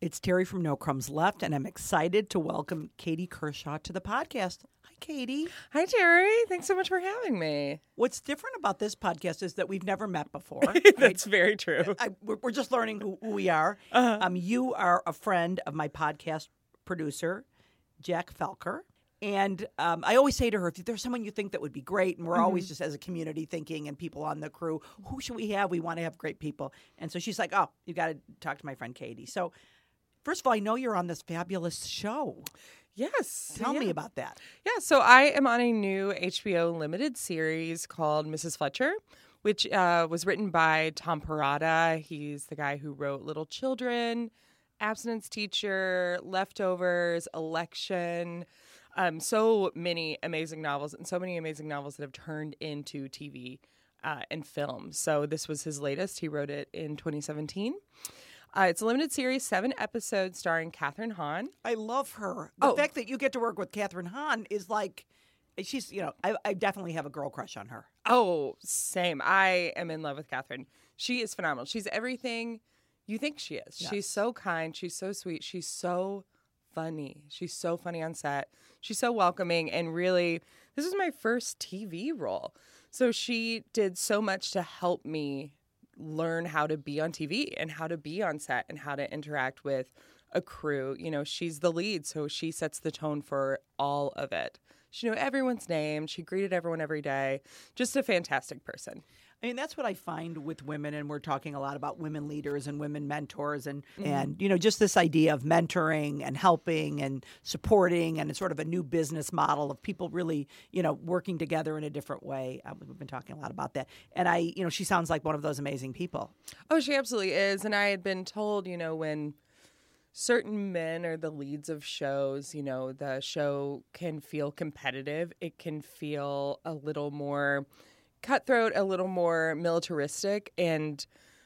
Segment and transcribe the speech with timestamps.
[0.00, 4.00] It's Terry from No Crumbs Left, and I'm excited to welcome Katie Kershaw to the
[4.00, 4.58] podcast.
[4.84, 5.48] Hi, Katie.
[5.72, 6.30] Hi, Terry.
[6.48, 7.80] Thanks so much for having me.
[7.96, 10.62] What's different about this podcast is that we've never met before.
[10.98, 11.96] That's very true.
[11.98, 13.76] I, we're, we're just learning who, who we are.
[13.90, 14.18] Uh-huh.
[14.20, 16.46] Um, you are a friend of my podcast
[16.84, 17.44] producer,
[18.00, 18.82] Jack Felker.
[19.20, 21.80] And um, I always say to her, if there's someone you think that would be
[21.80, 22.68] great, and we're always Mm-hmm.
[22.68, 25.72] just as a community thinking and people on the crew, who should we have?
[25.72, 26.72] We want to have great people.
[26.98, 29.26] And so she's like, oh, you've got to talk to my friend Katie.
[29.26, 29.50] So,
[30.28, 32.44] first of all, I know you're on this fabulous show.
[32.94, 33.52] Yes.
[33.56, 34.38] Tell me about that.
[34.66, 38.58] Yeah, so I am on a new HBO limited series called Mrs.
[38.58, 38.92] Fletcher,
[39.40, 42.02] which uh, was written by Tom Perrotta.
[42.02, 44.30] He's the guy who wrote Little Children,
[44.80, 48.44] Abstinence Teacher, Leftovers, Election.
[48.98, 53.60] Um, so many amazing novels and so many amazing novels that have turned into TV
[54.04, 54.92] uh, and film.
[54.92, 56.20] So this was his latest.
[56.20, 57.72] He wrote it in 2017.
[58.58, 61.48] Uh, it's a limited series, seven episodes, starring Kathryn Hahn.
[61.64, 62.52] I love her.
[62.58, 62.74] The Oh.
[62.76, 65.06] fact that you get to work with Kathryn Hahn is like,
[65.62, 67.86] she's, you know, I, I definitely have a girl crush on her.
[68.06, 69.22] Oh, same.
[69.24, 70.66] I am in love with Kathryn.
[70.96, 71.66] She is phenomenal.
[71.66, 72.58] She's everything
[73.06, 73.80] you think she is.
[73.80, 73.90] Yes.
[73.90, 74.74] She's so kind.
[74.74, 75.44] She's so sweet.
[75.44, 76.24] She's so
[76.74, 77.22] funny.
[77.28, 78.48] She's so funny on set.
[78.80, 79.70] She's so welcoming.
[79.70, 80.40] And really,
[80.74, 82.56] this is my first TV role.
[82.90, 85.52] So she did so much to help me
[85.98, 89.12] learn how to be on TV and how to be on set and how to
[89.12, 89.92] interact with
[90.32, 90.96] a crew.
[90.98, 94.58] You know, she's the lead, so she sets the tone for all of it.
[94.90, 96.06] She knew everyone's name.
[96.06, 97.42] She greeted everyone every day.
[97.74, 99.02] Just a fantastic person.
[99.40, 102.26] I mean, that's what I find with women, and we're talking a lot about women
[102.26, 107.00] leaders and women mentors, and and you know, just this idea of mentoring and helping
[107.00, 110.94] and supporting, and it's sort of a new business model of people really, you know,
[110.94, 112.60] working together in a different way.
[112.66, 115.24] Uh, we've been talking a lot about that, and I, you know, she sounds like
[115.24, 116.32] one of those amazing people.
[116.68, 117.64] Oh, she absolutely is.
[117.64, 119.34] And I had been told, you know, when
[120.10, 125.32] certain men are the leads of shows, you know, the show can feel competitive.
[125.40, 127.66] It can feel a little more
[128.22, 130.52] cutthroat, a little more militaristic.
[130.58, 131.04] And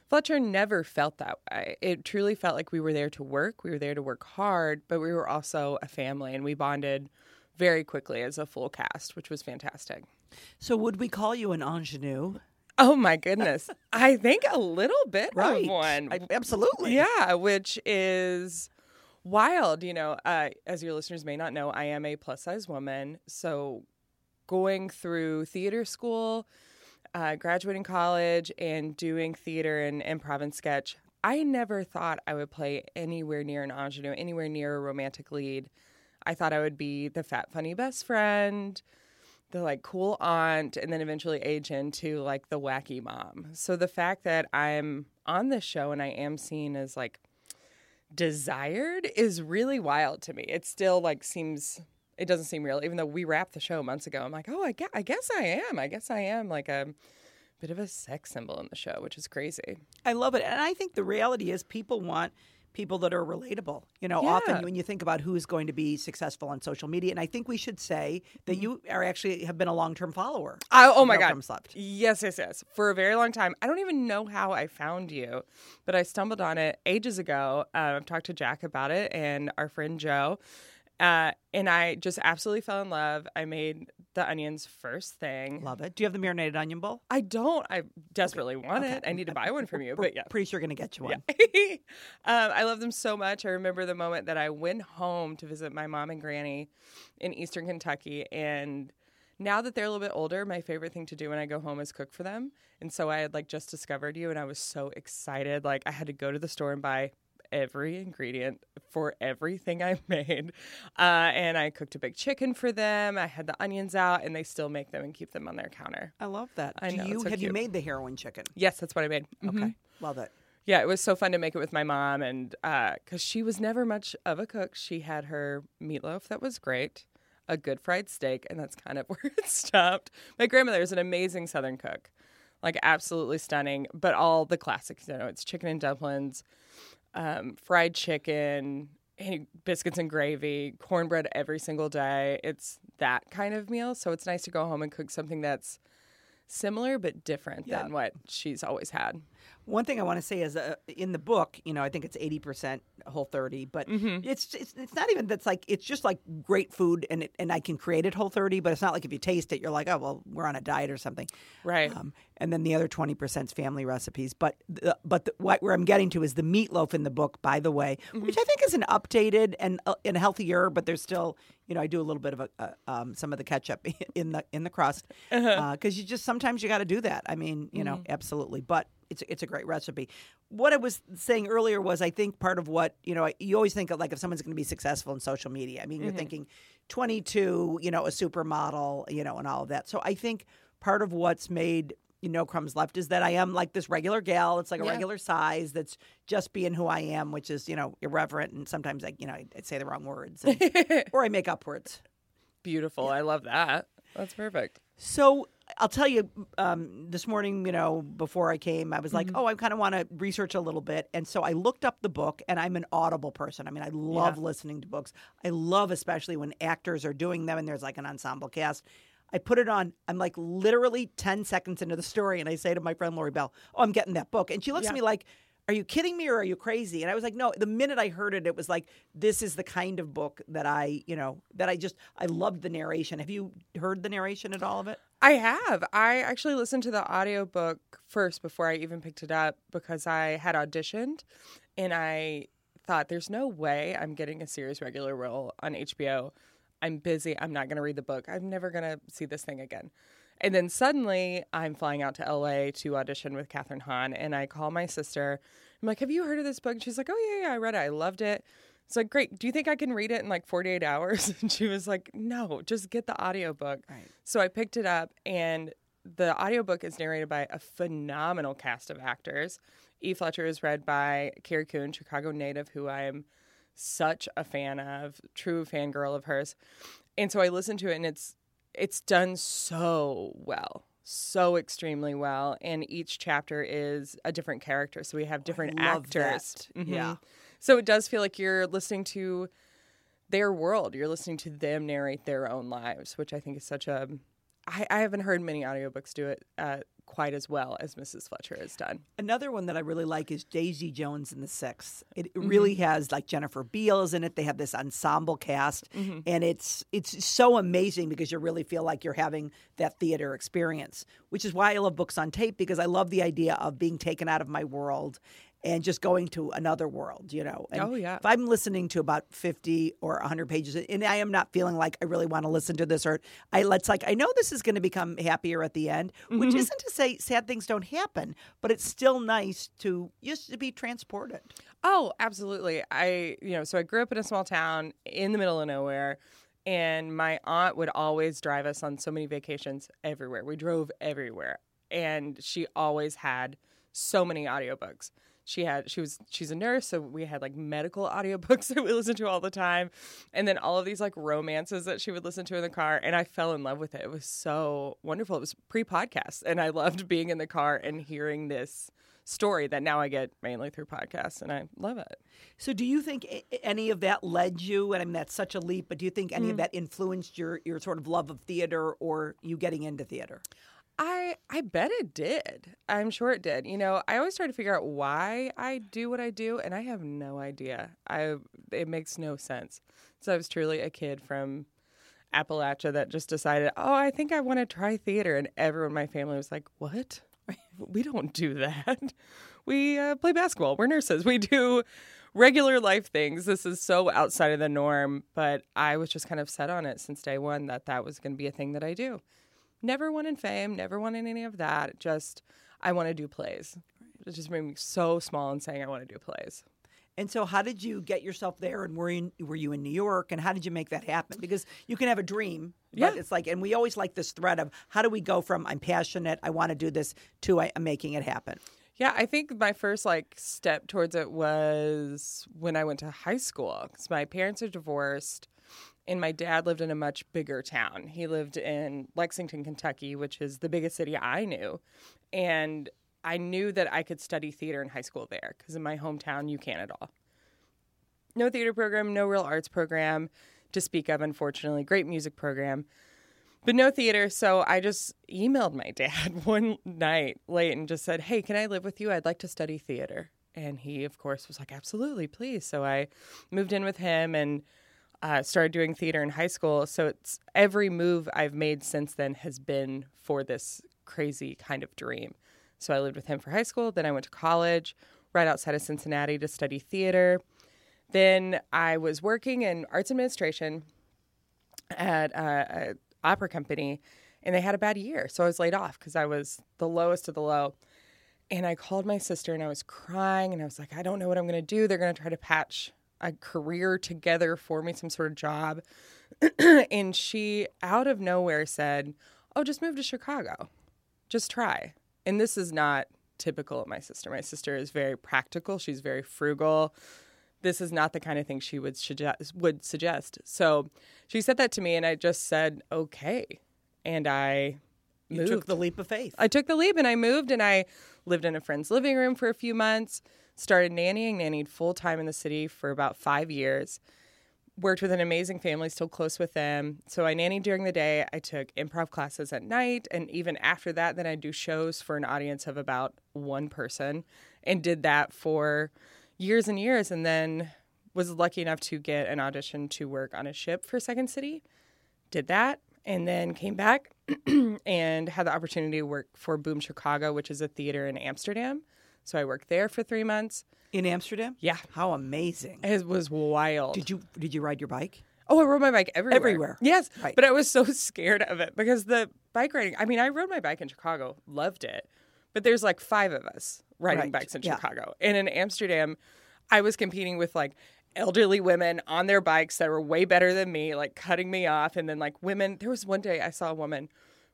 [0.09, 1.77] Fletcher never felt that way.
[1.81, 3.63] It truly felt like we were there to work.
[3.63, 7.09] We were there to work hard, but we were also a family and we bonded
[7.57, 10.03] very quickly as a full cast, which was fantastic.
[10.59, 12.39] So, would we call you an ingenue?
[12.79, 13.69] Oh my goodness.
[13.93, 15.63] I think a little bit Right.
[15.63, 16.09] of one.
[16.11, 16.95] I- absolutely.
[16.95, 18.69] Yeah, which is
[19.23, 19.83] wild.
[19.83, 23.19] You know, uh, as your listeners may not know, I am a plus size woman.
[23.27, 23.83] So
[24.47, 26.47] going through theater school,
[27.13, 32.51] uh, graduating college, and doing theater and improv and sketch, I never thought I would
[32.51, 35.69] play anywhere near an ingenue, anywhere near a romantic lead.
[36.25, 38.81] I thought I would be the fat, funny best friend,
[39.51, 43.47] the like cool aunt, and then eventually age into like the wacky mom.
[43.53, 47.19] So the fact that I'm on this show and I am seen as like
[48.13, 50.43] desired is really wild to me.
[50.47, 51.81] It still like seems
[52.17, 54.21] it doesn't seem real, even though we wrapped the show months ago.
[54.23, 55.79] I'm like, oh, I guess, I guess I am.
[55.79, 56.87] I guess I am like a
[57.59, 59.77] bit of a sex symbol in the show, which is crazy.
[60.05, 60.43] I love it.
[60.43, 62.33] And I think the reality is people want
[62.73, 63.83] people that are relatable.
[64.01, 64.29] You know, Yeah.
[64.29, 67.27] often when you think about who's going to be successful on social media, and I
[67.27, 70.57] think we should say that you are actually have been a long term follower.
[70.71, 71.29] I, oh my god!
[71.75, 72.63] Yes, yes, yes.
[72.73, 75.43] For a very long time, I don't even know how I found you,
[75.85, 77.65] but I stumbled on it ages ago.
[77.75, 80.39] Uh, I've talked to Jack about it and our friend Joe,
[80.99, 83.27] uh, and I just absolutely fell in love.
[83.35, 85.61] I made the onions first thing.
[85.63, 85.95] Love it.
[85.95, 87.01] Do you have the marinated onion bowl?
[87.09, 87.65] I don't.
[87.69, 87.81] I
[88.13, 88.93] desperately want Okay.
[88.93, 89.03] it.
[89.07, 90.23] I need to buy one from you, We're but yeah.
[90.29, 91.23] Pretty sure going to get you one.
[91.29, 93.45] um, I love them so much.
[93.45, 96.69] I remember the moment that I went home to visit my mom and granny
[97.19, 98.25] in Eastern Kentucky.
[98.31, 98.91] And
[99.39, 101.59] now that they're a little bit older, my favorite thing to do when I go
[101.59, 102.51] home is cook for them.
[102.81, 105.63] And so I had like just discovered you and I was so excited.
[105.63, 107.11] Like I had to go to the store and buy
[107.53, 110.51] every ingredient for everything I made.
[110.97, 113.17] Uh, and I cooked a big chicken for them.
[113.17, 115.69] I had the onions out and they still make them and keep them on their
[115.69, 116.13] counter.
[116.19, 116.73] I love that.
[116.81, 118.43] I Do know, you so have you made the heroin chicken?
[118.55, 119.27] Yes, that's what I made.
[119.43, 119.49] Mhm.
[119.63, 120.31] Okay, love it.
[120.65, 123.59] Yeah, it was so fun to make it with my mom, and because she was
[123.59, 127.05] never much of a cook, she had her meatloaf that was great,
[127.49, 130.09] a good fried steak, and that's kind of where it stopped.
[130.39, 132.09] My grandmother is an amazing Southern cook,
[132.61, 135.05] like absolutely stunning, but all the classics.
[135.09, 136.45] You know, it's chicken and dumplings,
[137.15, 138.89] um, fried chicken,
[139.19, 142.39] and biscuits and gravy, cornbread every single day.
[142.43, 143.93] It's that kind of meal.
[143.95, 145.79] So it's nice to go home and cook something that's
[146.47, 147.83] similar but different Yeah.
[147.83, 149.21] than what she's always had.
[149.65, 152.03] One thing I want to say is uh, in the book, you know, I think
[152.05, 154.27] it's 80% whole 30, but Mm-hmm.
[154.27, 157.51] it's, it's it's not even that's like it's just like great food and it, and
[157.51, 159.71] I can create it whole 30, but it's not like if you taste it you're
[159.71, 161.27] like, "Oh, well, we're on a diet or something."
[161.63, 161.95] Right.
[161.95, 164.33] Um, and then the other 20% is family recipes.
[164.33, 167.41] But the, but the, what where I'm getting to is the meatloaf in the book,
[167.41, 168.25] by the way, Mm-hmm.
[168.25, 171.37] which I think is an updated and uh, and healthier, but there's still,
[171.67, 173.85] you know, I do a little bit of a, uh, um, some of the ketchup
[174.15, 175.75] in the in the crust because Uh-huh.
[175.89, 177.23] you just sometimes you got to do that.
[177.27, 177.95] I mean, you Mm-hmm.
[177.95, 178.61] know, absolutely.
[178.61, 180.09] But it's it's a great recipe.
[180.49, 183.73] What I was saying earlier was I think part of what you know you always
[183.73, 185.81] think of like if someone's going to be successful in social media.
[185.81, 186.03] I mean, Mm-hmm.
[186.09, 186.47] you're thinking
[186.89, 189.89] 22, you know, a supermodel, you know, and all of that.
[189.89, 190.45] So I think
[190.79, 194.21] part of what's made you No Crumbs Left is that I am like this regular
[194.21, 194.59] gal.
[194.59, 194.91] It's like a Yeah.
[194.91, 199.03] regular size that's just being who I am, which is you know irreverent and sometimes
[199.03, 200.61] I you know I, I say the wrong words and,
[201.11, 202.01] or I make up words.
[202.63, 203.09] Beautiful.
[203.09, 203.87] I love that.
[204.15, 204.79] That's perfect.
[204.95, 209.27] So I'll tell you, um, this morning, you know, before I came, I was like,
[209.27, 209.35] Mm-hmm.
[209.37, 211.09] oh, I kind of want to research a little bit.
[211.13, 213.67] And so I looked up the book, and I'm an audible person.
[213.67, 215.13] I mean, I love listening to books.
[215.43, 218.83] I love, especially when actors are doing them and there's like an ensemble cast.
[219.31, 219.93] I put it on.
[220.07, 223.31] I'm like literally 10 seconds into the story, and I say to my friend Lori
[223.31, 224.51] Bell, oh, I'm getting that book.
[224.51, 224.89] And she looks Yeah.
[224.89, 225.25] at me like,
[225.69, 227.03] are you kidding me or are you crazy?
[227.03, 227.53] And I was like, no.
[227.57, 228.85] The minute I heard it, it was like,
[229.15, 232.61] this is the kind of book that I, you know, that I just, I loved
[232.63, 233.19] the narration.
[233.19, 234.99] Have you heard the narration at all of it?
[235.23, 235.85] I have.
[235.93, 237.79] I actually listened to the audiobook
[238.09, 241.23] first before I even picked it up because I had auditioned
[241.77, 242.47] and I
[242.85, 246.31] thought there's no way I'm getting a series regular role on HBO.
[246.81, 247.39] I'm busy.
[247.39, 248.25] I'm not going to read the book.
[248.27, 249.91] I'm never going to see this thing again.
[250.41, 254.45] And then suddenly I'm flying out to LA to audition with Kathryn Hahn and I
[254.45, 255.39] call my sister.
[255.81, 257.57] I'm like, "Have you heard of this book?" And she's like, "Oh yeah, yeah, I
[257.57, 257.77] read it.
[257.77, 258.43] I loved it."
[258.87, 259.37] It's like, "Great.
[259.39, 262.09] Do you think I can read it in like 48 hours?" And she was like,
[262.13, 264.07] "No, just get the audiobook." Right.
[264.23, 265.73] So I picked it up, and
[266.05, 269.59] the audiobook is narrated by a phenomenal cast of actors.
[270.01, 270.13] E.
[270.13, 273.23] Fletcher is read by Carrie Coon, Chicago native, who I am
[273.73, 276.55] such a fan of, true fangirl of hers.
[277.17, 278.35] And so I listened to it, and it's
[278.73, 282.57] it's done so well, so extremely well.
[282.61, 286.67] And each chapter is a different character, so we have different love actors.
[286.75, 286.87] Mhm.
[286.87, 287.15] Yeah.
[287.63, 289.47] So it does feel like you're listening to
[290.29, 290.95] their world.
[290.95, 294.09] You're listening to them narrate their own lives, which I think is such a.
[294.67, 298.27] I, I haven't heard many audiobooks do it uh, quite as well as Mrs.
[298.27, 298.99] Fletcher has done.
[299.17, 302.03] Another one that I really like is Daisy Jones and the Six.
[302.17, 302.47] It Mm-hmm.
[302.49, 304.35] really has like Jennifer Beals in it.
[304.35, 306.19] They have this ensemble cast, Mm-hmm.
[306.25, 311.05] and it's it's so amazing because you really feel like you're having that theater experience.
[311.29, 313.97] Which is why I love books on tape because I love the idea of being
[313.97, 315.21] taken out of my world
[315.63, 317.31] and just going to another world.
[317.31, 317.67] You know.
[317.71, 318.17] And Oh, yeah.
[318.17, 321.97] If I'm listening to about fifty or hundred pages, and I am not feeling like
[322.01, 323.19] I really want to listen to this, or
[323.51, 326.39] I let's like I know this is going to become happier at the end, Mm-hmm.
[326.39, 330.57] which isn't to say sad things don't happen, but it's still nice to just to
[330.57, 331.41] be transported.
[331.83, 332.81] Oh, absolutely.
[332.91, 335.67] I, you know, so I grew up in a small town in the middle of
[335.67, 336.17] nowhere,
[336.65, 340.43] and my aunt would always drive us on so many vacations everywhere.
[340.45, 341.59] We drove everywhere,
[341.91, 343.57] and she always had
[343.91, 345.11] so many audiobooks.
[345.45, 348.93] She had she was she's a nurse, so we had like medical audiobooks that we
[348.93, 349.91] listened to all the time.
[350.33, 352.99] And then all of these like romances that she would listen to in the car.
[353.03, 354.01] And I fell in love with it.
[354.01, 355.35] It was so wonderful.
[355.35, 356.43] It was pre-podcast.
[356.45, 358.89] And I loved being in the car and hearing this
[359.25, 362.19] story that now I get mainly through podcasts and I love it.
[362.57, 363.25] So, do you think
[363.63, 364.91] any of that led you?
[364.93, 366.51] And I mean, that's such a leap, but do you think any Mm.
[366.51, 370.41] of that influenced your your sort of love of theater or you getting into theater?
[370.99, 372.75] I I bet it did.
[372.87, 373.65] I'm sure it did.
[373.65, 376.73] You know, I always try to figure out why I do what I do, and
[376.73, 377.91] I have no idea.
[378.07, 378.35] I
[378.71, 379.81] it makes no sense.
[380.19, 381.65] So I was truly a kid from
[382.33, 385.95] Appalachia that just decided, oh, I think I want to try theater, and everyone in
[385.95, 387.21] my family was like, what?
[387.77, 389.13] We don't do that.
[389.65, 390.75] We uh, play basketball.
[390.75, 391.23] We're nurses.
[391.23, 391.83] We do
[392.33, 393.45] regular life things.
[393.45, 396.85] This is so outside of the norm, but I was just kind of set on
[396.85, 399.21] it since day one that that was going to be a thing that I do
[399.83, 401.99] never wanted fame, never wanted any of that.
[401.99, 402.41] Just
[402.81, 403.77] I want to do plays.
[404.25, 406.63] It just made me so small and saying I want to do plays.
[407.15, 408.83] And so, how did you get yourself there?
[408.83, 410.31] And were you, were you in New York?
[410.31, 411.37] And how did you make that happen?
[411.39, 413.19] Because you can have a dream, but Yeah.
[413.19, 415.77] it's like, and we always like this thread of how do we go from I'm
[415.79, 418.57] passionate, I want to do this, to I, I'm making it happen.
[418.95, 423.37] Yeah, I think my first like step towards it was when I went to high
[423.37, 425.47] school because my parents are divorced,
[426.07, 428.07] and my dad lived in a much bigger town.
[428.07, 431.79] He lived in Lexington, Kentucky, which is the biggest city I knew,
[432.31, 432.89] and
[433.23, 436.49] I knew that I could study theater in high school there because in my hometown
[436.49, 437.09] you can't at all.
[438.35, 440.29] No theater program, no real arts program
[440.73, 441.83] to speak of, unfortunately.
[441.83, 442.85] Great music program.
[443.65, 444.27] but no theater.
[444.29, 448.65] So I just emailed my dad one night late and just said, Hey, can I
[448.65, 449.11] live with you?
[449.11, 450.31] I'd like to study theater.
[450.55, 452.65] And he, of course, was like, Absolutely, please.
[452.65, 453.07] So I
[453.51, 454.63] moved in with him and
[455.23, 456.85] uh, started doing theater in high school.
[456.85, 461.95] So it's every move I've made since then has been for this crazy kind of
[461.95, 462.35] dream.
[462.77, 463.91] So I lived with him for high school.
[463.91, 464.95] Then I went to college
[465.31, 467.39] right outside of Cincinnati to study theater.
[468.11, 470.83] Then I was working in arts administration
[471.89, 474.01] at uh, a opera company,
[474.43, 476.87] and they had a bad year, so I was laid off because I was the
[476.87, 477.75] lowest of the low.
[478.51, 481.17] And I called my sister, and I was crying, and I was like, I don't
[481.17, 481.87] know what I'm going to do.
[481.87, 482.91] They're going to try to patch
[483.23, 485.81] a career together for me, some sort of job.
[486.91, 489.13] and she, out of nowhere, said,
[489.55, 490.69] Oh, just move to Chicago.
[491.29, 491.93] Just try.
[492.25, 494.29] And this is not typical of my sister.
[494.29, 496.93] My sister is very practical, she's very frugal.
[497.61, 500.37] This is not the kind of thing she would suggest, would suggest.
[500.43, 500.89] So
[501.27, 503.45] she said that to me, and I just said, Okay.
[504.03, 504.79] And I
[505.29, 505.47] You moved.
[505.47, 506.35] took the leap of faith.
[506.37, 507.85] I took the leap and I moved and I
[508.25, 510.21] lived in a friend's living room for a few months,
[510.55, 513.99] started nannying, nannied full time in the city for about five years.
[514.79, 516.99] Worked with an amazing family, still close with them.
[517.07, 518.25] So I nannied during the day.
[518.33, 520.07] I took improv classes at night.
[520.09, 524.23] And even after that, then I do shows for an audience of about one person
[524.63, 525.91] and did that for
[526.39, 527.11] years and years.
[527.11, 527.71] And then
[528.15, 531.63] was lucky enough to get an audition to work on a ship for Second City.
[532.31, 534.11] Did that and then came back
[534.85, 538.83] and had the opportunity to work for Boom Chicago, which is a theater in Amsterdam.
[539.23, 540.65] So I worked there for three months.
[540.91, 541.55] In Amsterdam?
[541.59, 541.77] Yeah.
[541.93, 542.79] How amazing.
[542.83, 543.95] It was wild.
[543.95, 545.23] Did you did you ride your bike?
[545.49, 546.35] Oh, I rode my bike everywhere.
[546.37, 546.77] Everywhere.
[546.81, 547.09] Yes.
[547.21, 547.35] Right.
[547.35, 550.49] But I was so scared of it because the bike riding, I mean, I rode
[550.49, 552.07] my bike in Chicago, loved it.
[552.53, 554.31] But there's like five of us riding Right.
[554.31, 554.75] bikes in Yeah.
[554.75, 555.13] Chicago.
[555.19, 556.15] And in Amsterdam,
[556.71, 557.73] I was competing with like
[558.15, 561.95] elderly women on their bikes that were way better than me, like cutting me off.
[561.97, 564.09] And then like women, there was one day I saw a woman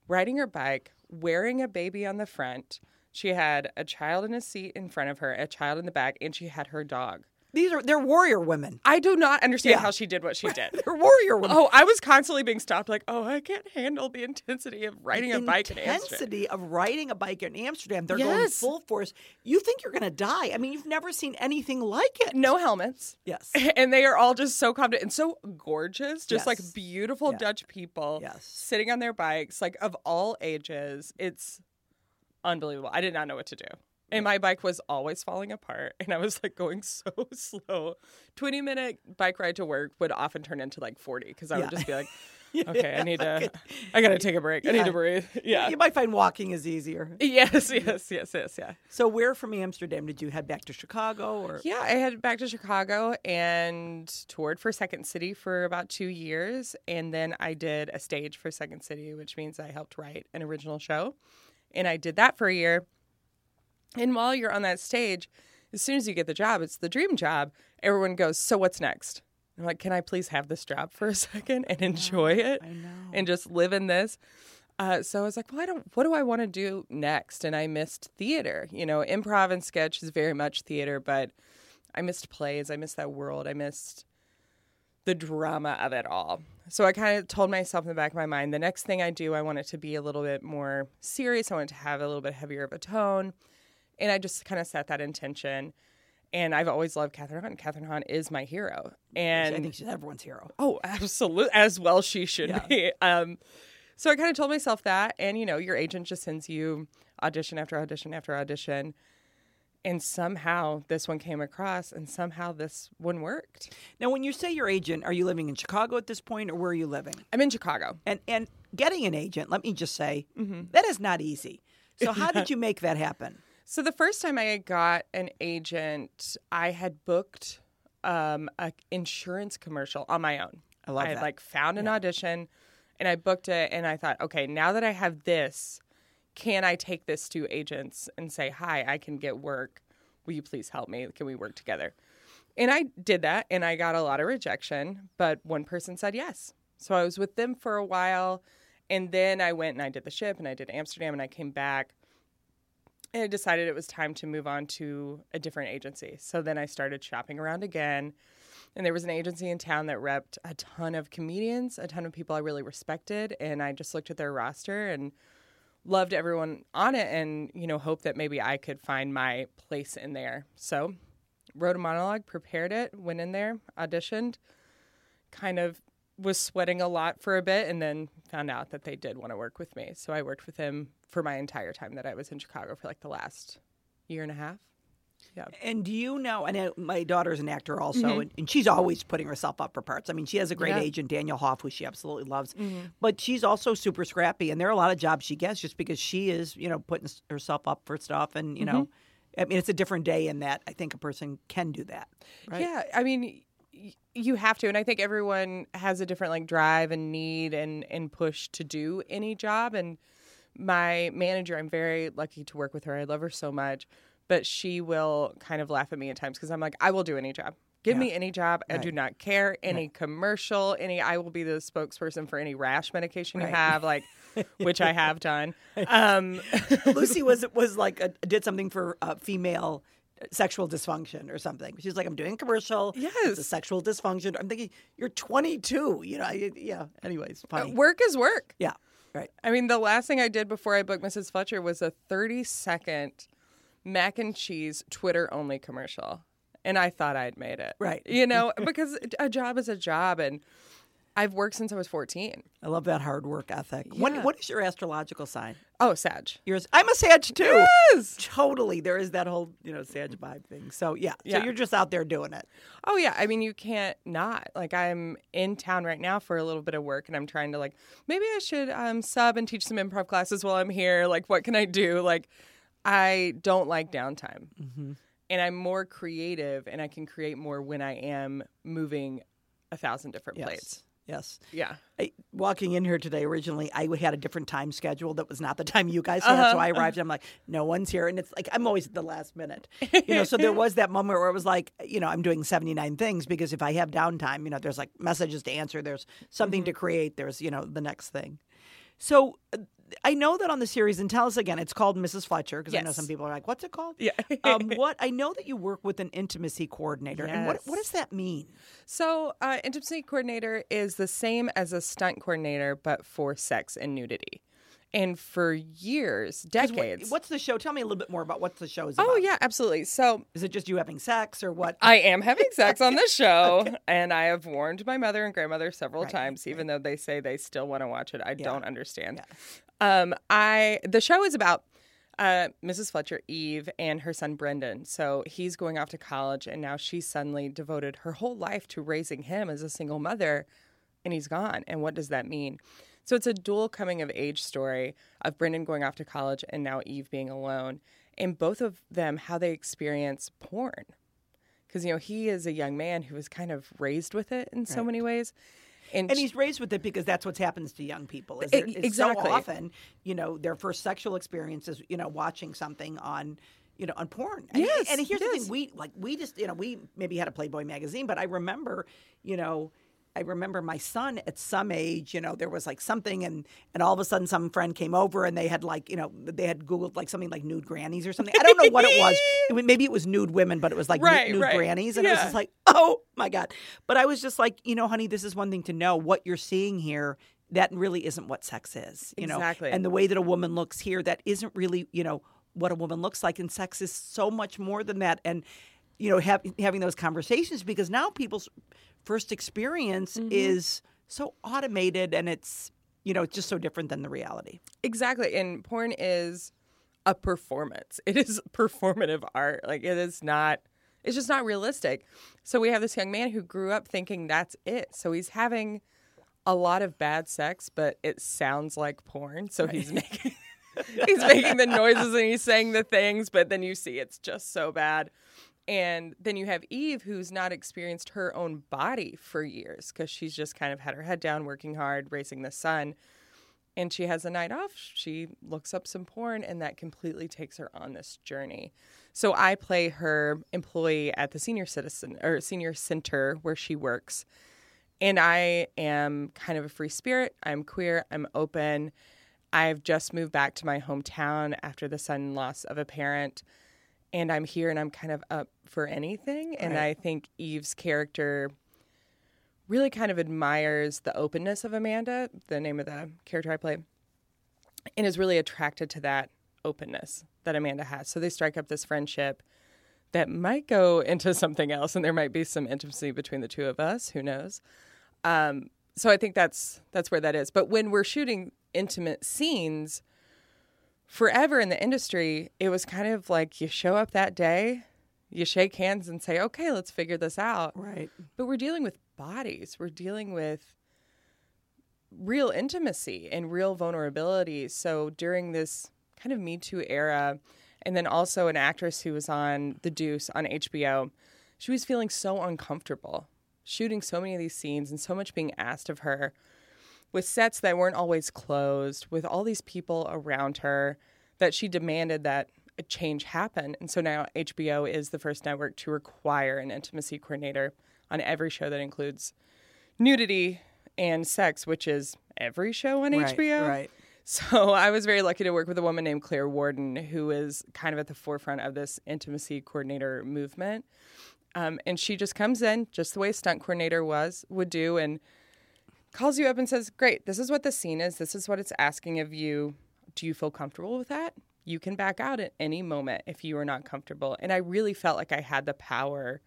[0.08, 2.80] riding her bike, wearing a baby on the front.
[3.12, 5.92] She had a child in a seat in front of her, a child in the
[5.92, 7.24] back, and she had her dog.
[7.52, 8.80] These are they're warrior women.
[8.86, 9.80] I do not understand Yeah.
[9.80, 10.70] how she did what she did.
[10.86, 11.58] They're warrior women.
[11.58, 15.32] Oh, I was constantly being stopped, like, oh, I can't handle the intensity of riding
[15.32, 15.96] a bike in Amsterdam.
[15.96, 18.06] intensity of riding a bike in Amsterdam.
[18.06, 19.14] They're going full force.
[19.44, 20.52] You think you're going to die.
[20.54, 22.36] I mean, you've never seen anything like it.
[22.36, 23.18] No helmets.
[23.26, 23.52] Yes.
[23.76, 27.38] And they are all just so confident and so gorgeous, just like beautiful Yeah.
[27.40, 28.46] Dutch people Yes.
[28.46, 31.14] sitting on their bikes, like of all ages.
[31.18, 31.60] It's
[32.44, 32.90] unbelievable.
[32.92, 33.66] I did not know what to do.
[34.12, 37.94] And my bike was always falling apart, and I was like going so slow.
[38.38, 41.62] 20 minute bike ride to work would often turn into like 40 because I Yeah.
[41.66, 42.08] would just be like,
[42.68, 43.52] okay, I need to,
[43.94, 44.68] I got to take a break.
[44.68, 45.26] I need to breathe.
[45.44, 45.70] Yeah.
[45.70, 47.16] You might find walking is easier.
[47.20, 48.74] Yes, yes, yes, yes, yeah.
[48.90, 51.44] So, where from Amsterdam did you head back to Chicago?
[51.44, 56.08] Or Yeah, I headed back to Chicago and toured for Second City for about two
[56.08, 56.76] years.
[56.88, 60.42] And then I did a stage for Second City, which means I helped write an
[60.42, 61.14] original show.
[61.74, 62.86] And I did that for a year.
[63.96, 65.30] And while you're on that stage,
[65.74, 67.52] as soon as you get the job, it's the dream job.
[67.84, 69.22] Everyone goes, So what's next?
[69.58, 72.70] I'm like, Can I please have this job for a second and enjoy it I
[72.70, 72.90] know.
[73.14, 74.18] and just live in this?
[74.78, 75.86] Uh, so I was like, well, I don't.
[75.94, 77.44] What do I want to do next?
[77.44, 78.66] And I missed theater.
[78.72, 81.32] You know, improv and sketch is very much theater, but
[81.94, 82.72] I missed plays.
[82.72, 83.46] I missed that world.
[83.46, 84.06] I missed
[85.04, 86.42] the drama of it all.
[86.70, 89.02] So I kind of told myself in the back of my mind, the next thing
[89.02, 91.52] I do, I want it to be a little bit more serious.
[91.52, 93.34] I want it to have a little bit heavier of a tone,
[93.98, 95.74] and I just kind of set that intention.
[96.32, 97.56] And I've always loved Kathryn Hahn.
[97.58, 100.52] Kathryn Hahn is my hero, and I think she's everyone's hero.
[100.60, 101.52] Oh, absolutely.
[101.54, 102.66] As well she should Yeah.
[102.68, 102.92] be.
[103.02, 103.40] Um,
[103.96, 105.16] so I kind of told myself that.
[105.18, 106.88] And, you know, your agent just sends you
[107.24, 108.94] audition after audition after audition.
[109.86, 113.74] And somehow this one came across and somehow this one worked.
[114.00, 116.56] Now, when you say your agent, are you living in Chicago at this point, or
[116.56, 117.14] where are you living?
[117.32, 117.98] I'm in Chicago.
[118.06, 120.64] And and getting an agent, let me just say, Mm-hmm.
[120.72, 121.62] that is not easy.
[121.96, 123.42] So, how did you make that happen?
[123.66, 127.60] So the first time I got an agent, I had booked
[128.04, 130.62] um, a insurance commercial on my own.
[130.88, 131.22] I love I had that.
[131.24, 132.48] like found an audition
[133.00, 135.80] and I booked it and I thought, okay, now that I have this,
[136.36, 139.82] can I take this to agents and say, hi, I can get work.
[140.26, 141.08] Will you please help me?
[141.16, 141.94] Can we work together?
[142.58, 146.16] And I did that and I got a lot of rejection, but one person said
[146.16, 146.54] yes.
[146.78, 148.44] So I was with them for a while
[148.90, 151.28] and then I went and I did the ship and I did Amsterdam and I
[151.28, 151.94] came back
[153.14, 156.16] and I decided it was time to move on to a different agency.
[156.20, 158.14] So then I started shopping around again.
[158.76, 162.06] And there was an agency in town that repped a ton of comedians, a ton
[162.06, 163.36] of people I really respected.
[163.40, 165.12] And I just looked at their roster and
[165.86, 169.98] loved everyone on it and, you know, hoped that maybe I could find my place
[169.98, 170.46] in there.
[170.56, 170.94] So
[171.56, 174.36] wrote a monologue, prepared it, went in there, auditioned,
[175.32, 175.82] kind of
[176.18, 179.32] was sweating a lot for a bit and then found out that they did want
[179.32, 179.92] to work with me.
[179.96, 182.88] So I worked with him for my entire time that I was in Chicago for
[182.88, 183.60] like the last
[184.08, 184.58] year and a half.
[185.36, 185.46] Yeah.
[185.64, 186.46] And do you know?
[186.46, 188.22] And I, my daughter's an actor also, mm-hmm.
[188.22, 190.10] and, and she's always putting herself up for parts.
[190.10, 190.82] I mean, she has a great Yeah.
[190.82, 192.54] agent, Daniel Hoff, who she absolutely loves.
[192.54, 192.88] Mm-hmm.
[193.00, 195.78] But she's also super scrappy, and there are a lot of jobs she gets just
[195.78, 198.36] because she is, you know, putting herself up for stuff.
[198.36, 199.42] And you know, mm-hmm.
[199.42, 202.08] I mean, it's a different day in that I think a person can do that.
[202.50, 202.62] Right?
[202.62, 203.42] Yeah, I mean,
[204.14, 207.86] you have to, and I think everyone has a different like drive and need and
[207.90, 209.76] and push to do any job.
[209.76, 209.98] And
[210.58, 212.98] my manager, I'm very lucky to work with her.
[212.98, 213.88] I love her so much,
[214.30, 217.04] but she will kind of laugh at me at times because I'm like, I will
[217.04, 217.56] do any job.
[217.84, 218.00] Give Yeah.
[218.02, 218.62] me any job.
[218.70, 219.56] I do not care.
[219.64, 221.00] Any commercial, any.
[221.02, 223.50] I will be the spokesperson for any rash medication Right.
[223.50, 224.04] you have, like,
[224.58, 225.54] which I have done.
[225.88, 226.42] Um,
[226.86, 229.84] Lucy was was like a, did something for uh, female
[230.34, 231.76] sexual dysfunction or something.
[231.80, 232.90] She's like, I'm doing a commercial.
[232.98, 233.48] It's a Yes.
[233.48, 234.36] sexual dysfunction.
[234.38, 236.02] I'm thinking you're 22.
[236.04, 236.88] You know, I- yeah.
[237.04, 237.74] Anyways, funny.
[237.74, 238.54] work is work.
[238.60, 238.74] yeah.
[239.16, 239.32] Right.
[239.44, 241.32] I mean, the last thing I did before I booked Mrs.
[241.32, 243.14] Fletcher was a 30 second
[243.86, 246.24] mac and cheese Twitter only commercial.
[246.66, 247.76] And I thought I'd made it.
[247.80, 248.02] Right.
[248.06, 250.20] You know, because a job is a job.
[250.20, 250.42] And
[251.16, 252.44] I've worked since I was 14.
[252.62, 253.88] I love that hard work ethic.
[253.94, 255.56] What, what is your astrological sign?
[255.80, 256.30] Oh, Sag.
[256.46, 256.68] Yours.
[256.74, 257.66] I'm a Sag too.
[257.94, 258.16] Yes.
[258.20, 258.82] Totally.
[258.82, 260.70] There is that whole, you know, Sag vibe thing.
[260.72, 261.14] So yeah.
[261.14, 261.44] So Yeah.
[261.46, 262.48] you're just out there doing it.
[262.86, 263.16] Oh, yeah.
[263.18, 264.50] I mean, you can't not.
[264.56, 267.54] Like, I'm in town right now for a little bit of work and I'm trying
[267.54, 267.74] to, like,
[268.08, 271.08] maybe I should um, sub and teach some improv classes while I'm here.
[271.08, 272.02] Like, what can I do?
[272.02, 272.28] Like,
[272.86, 274.48] I don't like downtime.
[274.62, 274.92] Mm-hmm.
[275.32, 279.22] And I'm more creative and I can create more when I am moving
[279.72, 280.48] a thousand different Yes.
[280.48, 280.84] plates.
[281.10, 281.40] Yes.
[281.52, 281.76] Yeah.
[281.98, 285.58] I, walking in here today, originally I had a different time schedule that was not
[285.58, 286.34] the time you guys had.
[286.34, 286.78] Uh-huh, so I arrived.
[286.80, 286.88] Uh-huh.
[286.88, 289.68] and I'm like, no one's here, and it's like I'm always at the last minute.
[289.92, 292.44] You know, so there was that moment where it was like, you know, I'm doing
[292.44, 296.06] 79 things because if I have downtime, you know, there's like messages to answer, there's
[296.30, 296.66] something mm-hmm.
[296.66, 298.38] to create, there's you know the next thing.
[299.00, 299.58] So uh,
[300.04, 302.26] I know that on the series, and tell us again, it's called Mrs.
[302.28, 303.96] Fletcher because I know some people are like, what's it called?
[304.00, 304.12] Yeah.
[304.44, 307.92] um, what I know that you work with an intimacy coordinator, and what what does
[307.92, 308.48] that mean?
[308.86, 313.96] So, uh, intimacy coordinator is the same as a stunt coordinator, but for sex and
[313.96, 314.42] nudity.
[314.92, 317.12] And for years, decades.
[317.12, 317.60] what's the show?
[317.60, 319.06] Tell me a little bit more about what the show is about.
[319.08, 319.84] oh, yeah, absolutely.
[319.84, 321.78] So, Is it just you having sex or what?
[321.80, 325.72] I am having sex on this show, and I have warned my mother and grandmother
[325.72, 328.22] several Right, times, even though they say they still want to watch it.
[328.26, 329.18] I don't understand.
[329.18, 329.36] Yeah.
[329.82, 331.64] Um, I the show is about
[332.18, 332.92] uh, Mrs.
[332.92, 334.84] Fletcher, Eve, and her son Brendan.
[334.86, 338.82] So he's going off to college, and now she's suddenly devoted her whole life to
[338.82, 340.46] raising him as a single mother,
[341.06, 341.64] and he's gone.
[341.68, 342.60] And what does that mean?
[343.06, 346.64] So it's a dual coming of age story of Brendan going off to college and
[346.64, 347.80] now Eve being alone,
[348.18, 350.86] and both of them how they experience porn.
[351.68, 354.50] Because you know he is a young man who was kind of raised with it
[354.52, 354.88] in so Right.
[354.88, 355.32] many ways,
[355.94, 358.42] and, And he's raised with it because that's what happens to young people.
[358.42, 359.26] Is it's exactly.
[359.26, 359.72] so often,
[360.04, 363.38] you know, their first sexual experience is, you know, watching something on,
[363.78, 364.48] you know, on porn.
[364.52, 367.28] And, Yes, and here's the thing: we like we just, you know, we maybe had
[367.28, 368.86] a Playboy magazine, but I remember,
[369.24, 369.72] you know.
[370.16, 373.84] I remember my son at some age, you know, there was like something, and and
[373.84, 376.48] all of a sudden, some friend came over and they had like, you know, they
[376.48, 378.34] had Googled like something like nude grannies or something.
[378.38, 379.18] I don't know what it was.
[379.50, 381.56] It was- maybe it was nude women, but it was like Right, nude right.
[381.56, 383.54] grannies, and it was just like, oh my god.
[383.88, 385.96] But I was just like, you know, honey, this is one thing to know.
[385.96, 387.18] What you're seeing here,
[387.52, 389.14] that really isn't what sex is.
[389.18, 389.70] You know, Exactly.
[389.72, 392.22] and the way that a woman looks here, that isn't really, you know,
[392.54, 393.38] what a woman looks like.
[393.40, 395.22] And sex is so much more than that.
[395.24, 395.44] And
[396.00, 398.50] you know, have, having those conversations because now people's
[399.04, 400.30] first experience Mm-hmm.
[400.32, 402.72] is so automated and it's
[403.04, 404.60] you know it's just so different than the reality.
[404.84, 405.36] Exactly.
[405.36, 406.52] And porn is
[407.06, 408.00] a performance.
[408.06, 409.62] It is performative art.
[409.68, 410.60] Like it is not
[411.04, 412.06] it's just not realistic.
[412.44, 414.90] So we have this young man who grew up thinking that's it.
[414.94, 415.82] So he's having
[416.46, 419.50] a lot of bad sex, but it sounds like porn.
[419.50, 420.34] So he's making
[421.08, 424.52] he's making the noises and he's saying the things, but then you see it's just
[424.54, 425.10] so bad.
[425.70, 430.36] And then you have Eve, who's not experienced her own body for years because she's
[430.36, 432.96] just kind of had her head down, working hard, raising the son
[433.80, 434.72] and she has a night off.
[434.76, 438.74] She looks up some porn, and that completely takes her on this journey.
[439.14, 444.26] So I play her employee at the senior citizen or senior center where she works,
[445.00, 447.36] and I am kind of a free spirit.
[447.44, 448.04] I'm queer.
[448.12, 448.92] I'm open.
[449.54, 453.44] I've just moved back to my hometown after the sudden loss of a parent,
[454.14, 456.56] and I'm here, and I'm kind of up for anything.
[456.58, 456.86] And Right.
[456.88, 458.50] I think Eve's character
[459.68, 463.78] really kind of admires the openness of Amanda, the name of the character I play,
[464.98, 466.32] and is really attracted to that
[466.66, 468.08] openness that Amanda has.
[468.10, 469.44] So they strike up this friendship
[470.12, 473.66] that might go into something else, and there might be some intimacy between the two
[473.66, 474.10] of us.
[474.10, 474.62] Who knows?
[475.24, 477.52] Um, so I think that's that's where that is.
[477.52, 480.02] But when we're shooting intimate scenes,
[481.10, 484.84] forever in the industry, it was kind of like you show up that day,
[485.30, 488.10] you shake hands and say, "Okay, let's figure this out." Right.
[488.38, 489.78] But we're dealing with bodies.
[489.78, 490.74] We're dealing with
[492.12, 494.68] real intimacy and real vulnerability.
[494.70, 497.40] So during this kind of Me Too era,
[497.82, 501.12] and then also an actress who was on The Deuce on HBO,
[501.58, 503.28] she was feeling so uncomfortable
[503.64, 506.34] shooting so many of these scenes and so much being asked of her
[507.12, 510.98] with sets that weren't always closed, with all these people around her,
[511.40, 513.76] that she demanded that a change happen.
[513.80, 517.74] And so now HBO is the first network to require an intimacy coordinator
[518.12, 519.34] on every show that includes
[519.98, 520.62] nudity
[520.98, 523.68] and sex, which is every show on Right, HBO.
[523.68, 523.92] right.
[524.32, 527.66] So I was very lucky to work with a woman named Claire Warden, who is
[527.74, 530.86] kind of at the forefront of this intimacy coordinator movement.
[531.56, 535.20] Um, and she just comes in, just the way stunt coordinator was would do, and
[536.12, 538.18] calls you up and says, "Great, this is what the scene is.
[538.18, 539.76] This is what it's asking of you.
[540.16, 541.34] Do you feel comfortable with that?
[541.66, 544.94] You can back out at any moment if you are not comfortable." And I really
[544.94, 546.42] felt like I had the power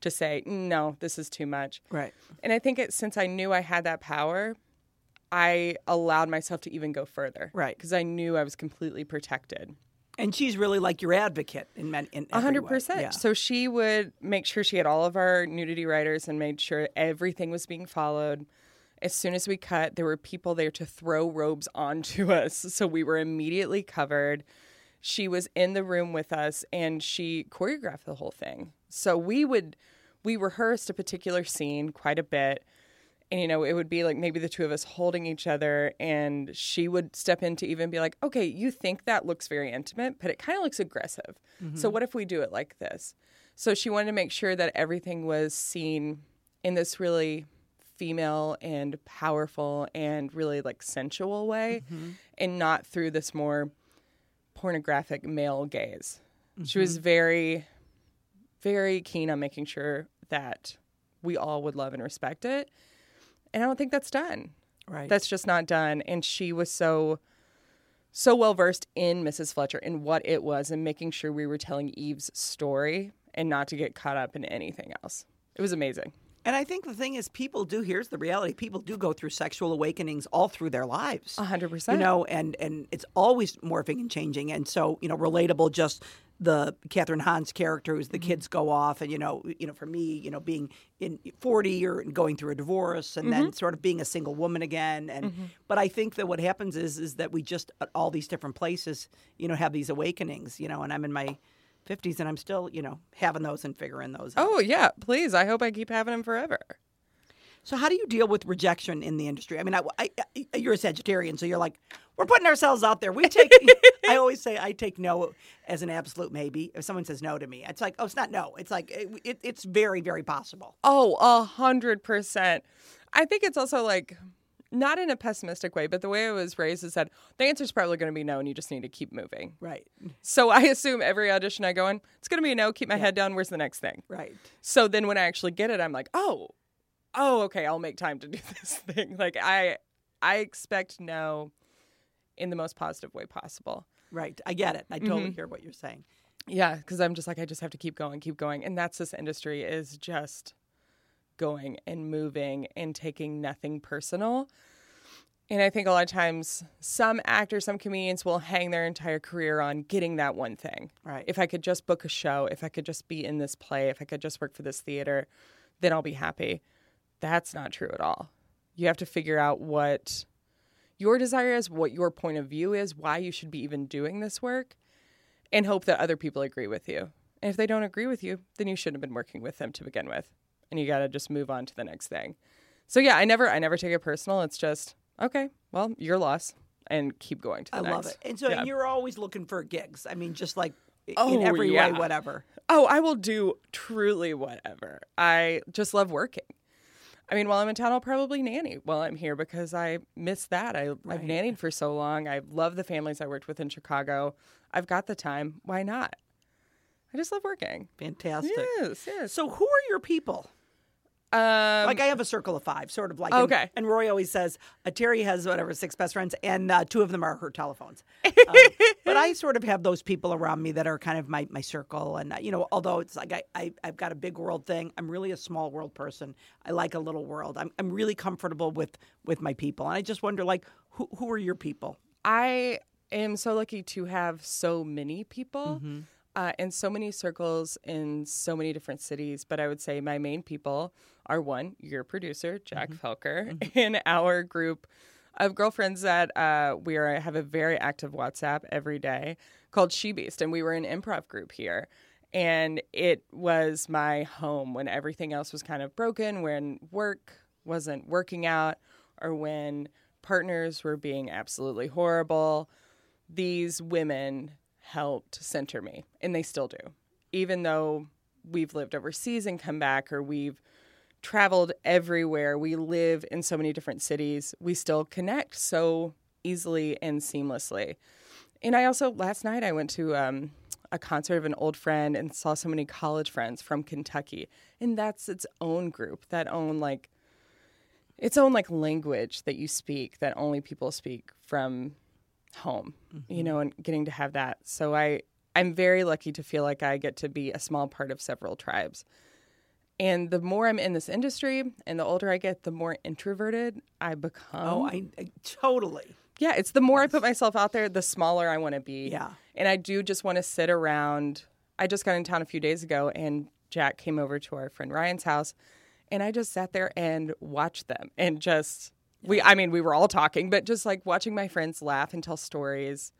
[0.00, 2.12] to say, "No, this is too much." Right.
[2.42, 4.56] And I think it, since I knew I had that power,
[5.32, 7.50] I allowed myself to even go further.
[7.54, 7.76] Right.
[7.76, 9.74] Because I knew I was completely protected.
[10.16, 13.00] And she's really like your advocate in men in A hundred percent.
[13.00, 13.10] Yeah.
[13.10, 16.88] So she would make sure she had all of our nudity riders and made sure
[16.94, 18.46] everything was being followed.
[19.02, 22.54] As soon as we cut, there were people there to throw robes onto us.
[22.54, 24.44] So we were immediately covered.
[25.00, 28.72] She was in the room with us and she choreographed the whole thing.
[28.88, 29.76] So we would
[30.22, 32.64] we rehearsed a particular scene quite a bit.
[33.30, 35.92] And you know, it would be like maybe the two of us holding each other
[36.00, 39.70] and she would step in to even be like, "Okay, you think that looks very
[39.72, 41.38] intimate, but it kind of looks aggressive.
[41.58, 41.90] So mm-hmm.
[41.90, 43.14] what if we do it like this?"
[43.56, 46.22] So she wanted to make sure that everything was seen
[46.62, 47.46] in this really
[47.96, 52.10] female and powerful and really like sensual way mm-hmm.
[52.38, 53.70] and not through this more
[54.54, 56.20] pornographic male gaze.
[56.64, 57.02] She was mm-hmm.
[57.02, 57.64] very
[58.62, 60.76] very keen on making sure that
[61.22, 62.70] we all would love and respect it.
[63.52, 64.50] And I don't think that's done.
[64.88, 65.08] right.
[65.08, 66.00] That's just not done.
[66.02, 67.18] And she was so
[68.10, 69.52] so well versed in Mrs.
[69.52, 73.68] Fletcher and what it was and making sure we were telling Eve's story and not
[73.68, 75.26] to get caught up in anything else.
[75.56, 76.12] It was amazing.
[76.44, 77.80] And I think the thing is, people do.
[77.82, 81.38] Here's the reality: people do go through sexual awakenings all through their lives.
[81.38, 84.52] A hundred You know, and and it's always morphing and changing.
[84.52, 85.72] And so, you know, relatable.
[85.72, 86.04] Just
[86.40, 88.28] the Kathryn Hahn's character, who's the Mm-hmm.
[88.28, 90.68] kids go off, and you know, you know, for me, you know, being
[91.00, 93.52] in forty or going through a divorce, and then Mm-hmm.
[93.52, 95.08] sort of being a single woman again.
[95.08, 95.32] And
[95.68, 98.56] but I think that what happens is is that we just at all these different
[98.56, 100.60] places, you know, have these awakenings.
[100.60, 101.38] You know, and I'm in my.
[101.88, 104.46] 50s and I'm still, you know, having those and figuring those out.
[104.50, 105.34] Oh yeah, please.
[105.34, 106.58] I hope I keep having them forever.
[107.66, 109.58] So how do you deal with rejection in the industry?
[109.58, 110.10] I mean, I, I,
[110.52, 111.80] I- you're a Sagittarian, so you're like,
[112.16, 113.10] we're putting ourselves out there.
[113.12, 113.50] We take.
[114.08, 115.32] I always say I take no
[115.66, 116.70] as an absolute maybe.
[116.74, 118.54] If someone says no to me, it's like, oh, it's not no.
[118.58, 120.76] It's like it, it, it's very, very possible.
[120.84, 122.64] Oh, a hundred percent.
[123.14, 124.16] I think it's also like
[124.74, 127.72] not in a pessimistic way, but the way I was raised is that the answer's
[127.72, 129.54] probably going to be no, and you just need to keep moving.
[129.60, 129.86] Right.
[130.22, 132.72] So I assume every audition I go in, it's going to be a no.
[132.72, 133.34] Keep my head down.
[133.34, 134.02] Where's the next thing?
[134.08, 134.34] Right.
[134.60, 136.48] So then when I actually get it, I'm like, oh,
[137.14, 139.16] oh, okay, I'll make time to do this thing.
[139.16, 139.78] Like I,
[140.20, 141.52] I expect no,
[142.36, 143.86] in the most positive way possible.
[144.10, 144.40] Right.
[144.46, 144.86] I get it.
[144.90, 145.32] I totally Mm-hmm.
[145.32, 146.04] hear what you're saying.
[146.46, 148.98] Yeah, because I'm just like I just have to keep going, keep going, and that's
[148.98, 150.52] this industry is just
[151.36, 154.48] going and moving and taking nothing personal.
[155.50, 159.20] And I think a lot of times some actors, some comedians will hang their entire
[159.20, 160.90] career on getting that one thing.
[161.04, 161.24] Right.
[161.26, 163.90] If I could just book a show, if I could just be in this play,
[163.90, 165.26] if I could just work for this theater,
[165.80, 166.62] then I'll be happy.
[167.20, 168.30] That's not true at all.
[168.74, 170.24] You have to figure out what
[170.96, 174.20] your desire is, what your point of view is, why you should be even doing
[174.20, 174.76] this work,
[175.52, 177.10] and hope that other people agree with you.
[177.42, 179.72] And if they don't agree with you, then you shouldn't have been working with them
[179.72, 180.28] to begin with.
[180.70, 182.34] And you got to just move on to the next thing.
[182.86, 184.42] So yeah, I never I never take it personal.
[184.42, 186.54] It's just, okay, well, your loss
[186.88, 187.94] and keep going to the I next.
[187.94, 188.18] love it.
[188.28, 188.64] And so Yeah.
[188.64, 190.06] you're always looking for gigs.
[190.08, 190.74] I mean, just like
[191.16, 191.88] Oh, in every yeah.
[191.88, 192.44] way, whatever.
[192.68, 195.00] Oh, I will do truly whatever.
[195.18, 196.44] I just love working.
[197.30, 200.46] I mean, while I'm in town, I'll probably nanny while I'm here because I miss
[200.46, 200.76] that.
[200.76, 202.28] I, I've nannied for so long.
[202.28, 204.34] I love the families I worked with in Chicago.
[204.72, 205.54] I've got the time.
[205.64, 206.16] Why not?
[207.14, 207.88] I just love working.
[207.96, 208.52] Fantastic.
[208.80, 209.32] Yes, yes.
[209.32, 210.50] So who are your people?
[211.32, 213.34] Um, like I have a circle of five, sort of like.
[213.34, 213.62] Okay.
[213.62, 217.02] And, and Roy always says uh, Terry has whatever six best friends, and uh, two
[217.02, 218.04] of them are her telephones.
[218.46, 218.54] Um,
[219.06, 221.62] but I sort of have those people around me that are kind of my my
[221.62, 224.66] circle, and uh, you know, although it's like I, I I've got a big world
[224.66, 226.34] thing, I'm really a small world person.
[226.66, 227.56] I like a little world.
[227.56, 231.30] I'm I'm really comfortable with with my people, and I just wonder like who who
[231.32, 231.96] are your people?
[232.22, 235.80] I am so lucky to have so many people
[236.36, 239.44] uh, and so many circles in so many different cities.
[239.44, 240.92] But I would say my main people
[241.26, 244.86] are one, your producer, Jack Felker, and our group
[245.36, 249.36] of girlfriends that uh, we are have a very active WhatsApp every day
[249.70, 251.88] called She Beast, and we were an improv group here.
[252.32, 257.32] And it was my home when everything else was kind of broken, when work
[257.64, 258.78] wasn't working out,
[259.20, 259.88] or when
[260.22, 262.68] partners were being absolutely horrible.
[263.28, 264.52] These women
[264.84, 266.76] helped center me, and they still do.
[267.32, 268.06] Even though
[268.48, 270.60] we've lived overseas and come back, or we've
[271.22, 277.20] traveled everywhere, we live in so many different cities, we still connect so easily and
[277.20, 277.96] seamlessly.
[278.62, 280.50] And I also, last night, I went to um,
[280.92, 284.48] a concert of an old friend and saw so many college friends from Kentucky.
[284.80, 287.10] And that's its own group, that own, like,
[288.18, 291.96] its own, like, language that you speak that only people speak from
[292.54, 293.44] home, you mm-hmm.
[293.44, 294.58] know, and getting to have that.
[294.64, 295.22] So I,
[295.56, 298.56] I'm very lucky to feel like I get to be a small part of several
[298.56, 299.04] tribes.
[300.00, 303.80] And the more I'm in this industry and the older I get, the more introverted
[304.00, 304.68] I become.
[304.68, 306.16] Oh, I, I totally.
[306.40, 309.08] Yeah, it's the more I put myself out there, the smaller I want to be.
[309.08, 309.30] Yeah.
[309.54, 311.44] And I do just want to sit around.
[311.78, 314.68] I just got in town a few days ago and Jack came over to our
[314.68, 315.54] friend Ryan's house
[316.10, 318.92] and I just sat there and watched them and just
[319.24, 322.22] we I mean we were all talking but just like watching my friends laugh and
[322.22, 323.12] tell stories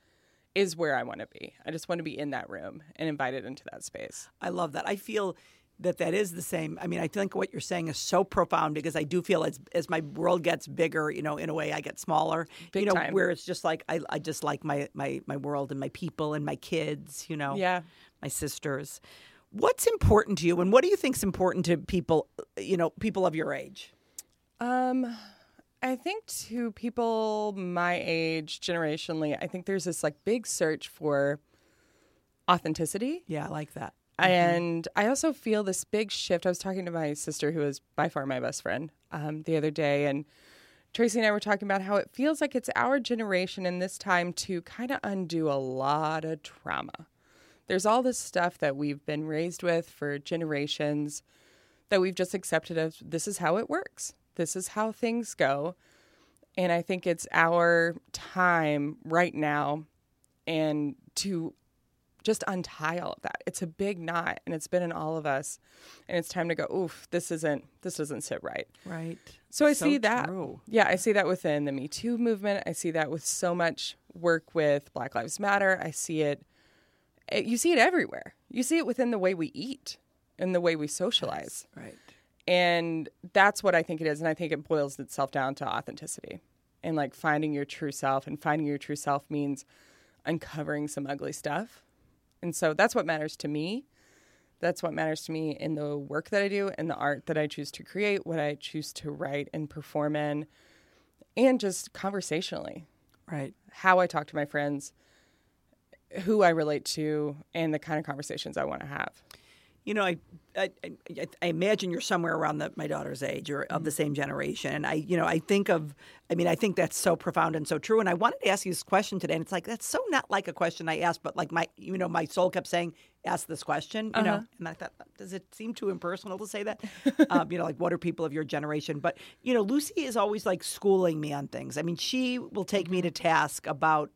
[0.54, 1.54] is where I want to be.
[1.66, 4.28] I just want to be in that room and invited into that space.
[4.40, 4.88] I love that.
[4.88, 5.36] I feel
[5.80, 6.78] that that is the same.
[6.80, 9.58] I mean, I think what you're saying is so profound because I do feel as
[9.74, 12.46] as my world gets bigger, you know, in a way I get smaller.
[12.70, 13.12] Big you know, time.
[13.12, 16.34] where it's just like I, I just like my, my my world and my people
[16.34, 17.56] and my kids, you know.
[17.56, 17.80] Yeah.
[18.22, 19.00] My sisters.
[19.50, 23.26] What's important to you and what do you think's important to people, you know, people
[23.26, 23.92] of your age?
[24.60, 25.16] Um,
[25.84, 31.40] I think to people my age, generationally, I think there's this like big search for
[32.50, 33.22] authenticity.
[33.26, 33.92] Yeah, I like that.
[34.18, 36.46] And I also feel this big shift.
[36.46, 39.58] I was talking to my sister, who is by far my best friend, um, the
[39.58, 40.24] other day, and
[40.94, 43.98] Tracy and I were talking about how it feels like it's our generation in this
[43.98, 47.08] time to kind of undo a lot of trauma.
[47.66, 51.22] There's all this stuff that we've been raised with for generations
[51.90, 54.14] that we've just accepted as this is how it works.
[54.36, 55.74] This is how things go.
[56.56, 59.84] And I think it's our time right now
[60.46, 61.52] and to
[62.22, 63.42] just untie all of that.
[63.46, 65.58] It's a big knot and it's been in all of us.
[66.08, 68.66] And it's time to go, oof, this isn't this doesn't sit right.
[68.86, 69.18] Right.
[69.50, 70.26] So I So see that.
[70.26, 70.60] true.
[70.66, 72.62] Yeah, I see that within the Me Too movement.
[72.66, 75.78] I see that with so much work with Black Lives Matter.
[75.82, 76.42] I see it,
[77.30, 78.34] it you see it everywhere.
[78.48, 79.98] You see it within the way we eat
[80.38, 81.66] and the way we socialize.
[81.76, 81.94] Right.
[82.46, 84.20] And that's what I think it is.
[84.20, 86.40] And I think it boils itself down to authenticity
[86.82, 88.26] and like finding your true self.
[88.26, 89.64] And finding your true self means
[90.26, 91.82] uncovering some ugly stuff.
[92.42, 93.86] And so that's what matters to me.
[94.60, 97.36] That's what matters to me in the work that I do and the art that
[97.36, 100.46] I choose to create, what I choose to write and perform in,
[101.36, 102.86] and just conversationally,
[103.30, 103.54] Right.
[103.70, 104.92] how I talk to my friends,
[106.22, 109.22] who I relate to, and the kind of conversations I want to have.
[109.84, 110.16] You know, I,
[110.56, 110.70] I
[111.42, 113.96] I imagine you're somewhere around the, my daughter's age or of the mm-hmm.
[113.96, 115.94] same generation, and I, you know, I think of,
[116.30, 118.00] I mean, I think that's so profound and so true.
[118.00, 120.30] And I wanted to ask you this question today, and it's like that's so not
[120.30, 122.94] like a question I asked, but like my, you know, my soul kept saying,
[123.26, 124.46] "Ask this question," you know, uh-huh.
[124.58, 126.80] and I thought, does it seem too impersonal to say that?
[127.30, 129.00] um, you know, like what are people of your generation?
[129.00, 131.76] But you know, Lucy is always like schooling me on things.
[131.76, 133.08] I mean, she will take me mm-hmm.
[133.08, 134.10] to task about